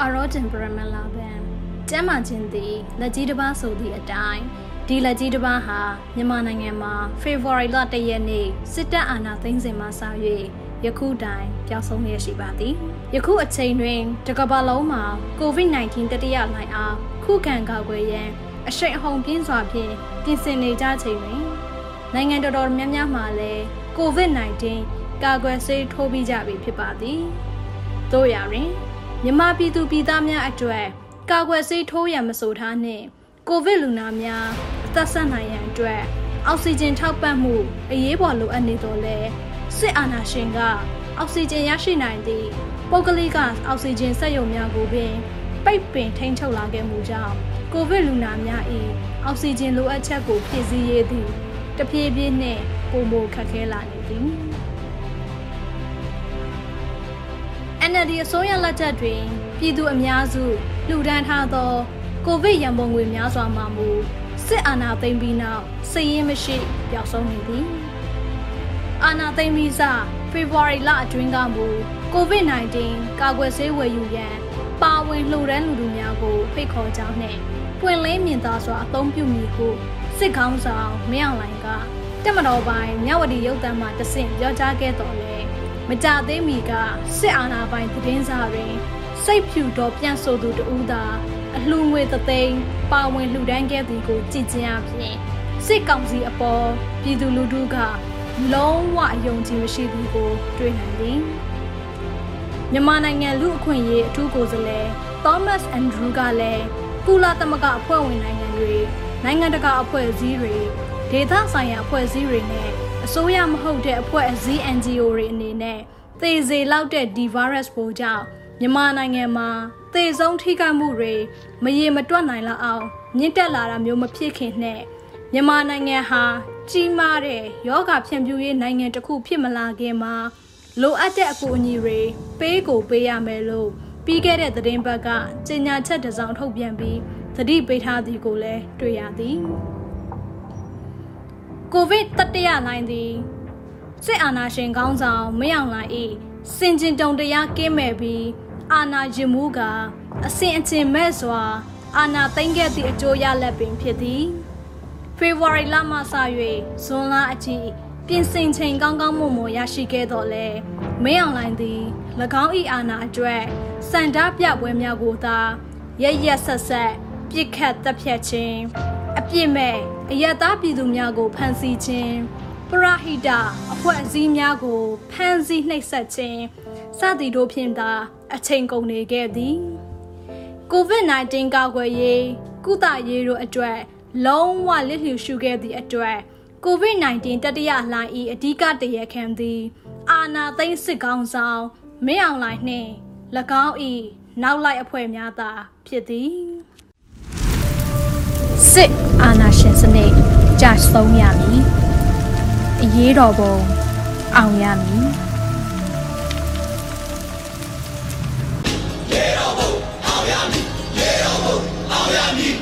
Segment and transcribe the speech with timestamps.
[0.00, 1.38] အရောဂျင်ပရမလာဘန်
[1.90, 4.42] ကျမ်းမာခြင်းသည်လက်ကြီးတစ်ပါးဆိုသည့်အတိုင်း
[4.88, 5.80] ဒီလက်ကြီးတစ်ပါးဟာ
[6.16, 10.02] မြန်မာနိုင်ငံမှာ February လ1ရက်နေ့စစ်တပ်အာဏာသိမ်းစဉ်မှစ၍
[10.84, 12.74] ယခုတိုင်ပျောက်ဆုံးရရှိပါသည်
[13.14, 15.04] ယခုအချိန်တွင်တကမ္ဘာလုံးမှာ
[15.40, 18.30] COVID-19 တတိယလှိုင်းအားခုခံကာကွယ်ရန်
[18.68, 19.92] အရှိန်အဟုန်ပြင်းစွာဖြင့်
[20.24, 21.49] ပြင်ဆင်နေကြချိန်တွင်
[22.14, 23.62] နိုင်ငံတော်တော်များများမှာလည်း
[23.98, 24.64] COVID-19
[25.24, 27.20] ကာကွယ်ဆေးထိုးပြီးကြပြီဖြစ်ပါသည်
[28.12, 28.70] တို့ရရင်
[29.24, 30.86] မြမပြည်သူပြည်သားများအတွက်
[31.30, 33.04] ကာကွယ်ဆေးထိုးရန်မဆိုထားနှင့်
[33.48, 34.46] ကိုဗစ်လူနာများ
[34.86, 36.02] အသက်ဆက်နိုင်ရန်အတွက်
[36.46, 37.54] အောက်ဆီဂျင်ထောက်ပံ့မှု
[37.90, 39.18] အရေးပေါ်လိုအပ်နေတော့လဲ
[39.78, 40.58] စစ်အာဏာရှင်က
[41.18, 42.48] အောက်ဆီဂျင်ရရှိနိုင်သည့်
[42.90, 45.12] ပုဂ္ဂလိကအောက်ဆီဂျင်စက်ရုံများကိုပင်
[45.64, 47.34] ပိတ်ပင်ထိန်းချုပ်လာခဲ့မှုကြောင့်
[47.72, 48.62] ကိုဗစ်လူနာများ၏
[49.24, 51.30] အောက်ဆီဂျင်လိုအပ်ချက်ကိုဖြည့်ဆည်းရေးသည့်
[51.80, 54.28] တဖြည်းဖြည်းနှင့်ပုံမခက်ခဲလာနေသည်
[57.90, 59.22] NLD အစိုးရလက်ထက်တွင်
[59.58, 60.44] ပြည်သူအများစု
[60.88, 61.72] လှူဒန်းထားသော
[62.26, 63.88] ကိုဗစ်ရန်ပုံငွေများစွာမှမူ
[64.46, 66.56] စစ်အာဏာသိမ်းပြီးနောက်စည်ရင်းမရှိ
[66.90, 67.66] ပျောက်ဆုံးနေသည်
[69.04, 69.82] အာဏာသိမ်းပြီးစ
[70.32, 71.66] ဖေဖော်ဝါရီလအတွင်းကမူ
[72.12, 72.44] ကိုဗစ်
[72.82, 74.36] -19 ကာကွယ်ဆေးဝယ်ယူရန်
[74.82, 77.38] ပါဝင်လှူဒန်းလူလူများကိုဖိတ်ခေါ်ကြောင်းနှင့်
[77.80, 79.68] ပွင့်လင်းမြင်သာစွာအသုံးပြုမည်ဟု
[80.20, 81.66] စစ်ကောင်းဆောင်မင်းအောင်လှိုင်က
[82.24, 85.36] တက်မတော်ပိုင်းမြဝတီရုပ်သံမှတဆင့်ပြောကြားခဲ့တော်လဲ
[85.88, 86.72] မကြသေးမီက
[87.18, 88.74] စစ်အာဏာပိုင်သတင်းစာတွင်
[89.24, 91.04] စိတ်ဖြူတော်ပြန်ဆိုသူတဦးသာ
[91.56, 92.56] အလှငွေသသိန်း
[92.92, 95.16] ပါဝင်လှူဒန်းခဲ့သည်ကိုကြည်ကျင်အပြင်
[95.66, 96.66] စစ်ကောင်စီအပေါ်
[97.02, 97.76] ပြည်သူလူထုက
[98.52, 101.18] လုံးဝအယုံကြည်မရှိသည်ကိုတွေ့နိုင်သည်
[102.72, 104.86] မြန်မာနိုင်ငံလူအခွင့်အရေးအထူးကိုယ်စားလှယ်
[105.24, 106.64] Thomas Andrew ကလည်း
[107.06, 108.74] ကုလသမဂ္ဂအဖွဲ့ဝင်နိုင်ငံတွေ
[109.24, 110.54] နိုင်ငံတကာအဖွဲ့အစည်းတွေ
[111.10, 112.70] ဒေသဆိုင်ရာအဖွဲ့အစည်းတွေနဲ့
[113.04, 115.80] အစိုးရမဟုတ်တဲ့အဖွဲ့အစည်း NGO တွေအနေနဲ့
[116.20, 118.24] သေစေလောက်တဲ့ဒီ virus ပိုးကြောင့်
[118.60, 119.50] မြန်မာနိုင်ငံမှာ
[119.92, 121.14] သေဆုံးထိခိုက်မှုတွေ
[121.64, 122.84] မရေမတွက်နိုင်လောက်အောင်
[123.16, 124.80] မြင့်တက်လာတာမျိုးမဖြစ်ခင်နဲ့
[125.32, 126.24] မြန်မာနိုင်ငံဟာ
[126.70, 130.14] ကြီးမားတဲ့ယောဂဖြန့်ဖြူးရေးနိုင်ငံတစ်ခုဖြစ်မလာခင်မှာ
[130.80, 131.98] လိုအပ်တဲ့အကူအညီတွေ
[132.40, 133.70] ပေးကိုပေးရမယ်လို့
[134.04, 135.08] ပြီးခဲ့တဲ့သတင်းပတ်က
[135.46, 139.38] ကြေညာချက်တစ်စောင်ထုတ်ပြန်ပြီးသ တိပေးထားသည်ကိုလည်းတွေ့ရသည်
[141.72, 143.12] ကိုဗစ်တတိယလိုင်းသည်
[144.04, 145.90] စစ်အာဏာရှင်ကောင်းဆောင်မင်းအောင်လှိုင်၏
[146.56, 148.26] စင်ကျင်တုံတရားကင်းမဲ့ပြီး
[148.72, 149.60] အာဏာရင်မှုက
[150.26, 151.42] အစဉ်အကျင်မဲ့စွာ
[151.96, 154.24] အာဏာသိမ်းခဲ့သည့်အကျိုးရလဒ်ပင်ဖြစ်သည်
[155.18, 156.00] ဖေဖော်ဝါရီလမှစ၍
[156.84, 157.58] ဇွန်လအထိ
[158.06, 160.46] ပြင်ဆင်ချိန်ကောင်းကောင်းမွန်မွန်ရရှိခဲ့တော်လဲ
[161.04, 161.82] မင်းအောင်လှိုင်သည်၎
[162.42, 163.42] င်း၏အာဏာအတွက်
[163.90, 165.38] စန္ဒပြပွဲများကိုသာ
[166.02, 166.92] ရရက်ဆက်ဆက်
[167.30, 168.60] ပြစ်ခတ်တပ်ဖြတ်ခြင်း
[169.18, 169.78] အပြစ်မဲ့
[170.10, 172.16] အယက်သားပြည်သူများကိုဖမ်းဆီးခြင်း
[172.70, 173.28] ပရဟိတ
[173.72, 174.80] အဖွဲ့အစည်းများကို
[175.12, 176.40] ဖမ်းဆီးနှိပ်စက်ခြင်း
[176.98, 177.90] စသည်တို့ဖြင့်သာ
[178.34, 179.56] အချိန်ကုန်နေခဲ့သည်
[180.72, 182.26] COVID-19 ကာကွယ်ရေး
[182.64, 183.78] ကုသရေးတို့အတွက်
[184.26, 186.18] လုံးဝလစ်လျူရှုခဲ့သည့်အတွက်
[186.64, 189.60] COVID-19 တတိယလှိုင်း၏အဓိကတရခံသည်
[190.10, 191.62] အာနာသိန်းစစ်ကောင်းဆောင်
[192.06, 192.90] မင်းအောင်လှိုင်နှင့်၎
[193.64, 193.74] င်း၏
[194.42, 195.50] နောက်လိုက်အဖွဲ့များသာ
[195.86, 196.59] ဖြစ်သည်
[198.74, 198.90] စစ်
[199.22, 200.12] အာဏာရှင်စနစ်
[200.60, 201.62] ကြာဆုံးရမည်
[202.82, 203.54] အရေးတော်ပုံ
[204.36, 205.06] အောင်ရမည်
[209.12, 209.72] ရေတော်ဘုံ
[210.06, 210.66] အောင်ရမည်
[210.98, 211.58] ရေတော်ဘုံ
[211.92, 212.54] အောင်ရမည်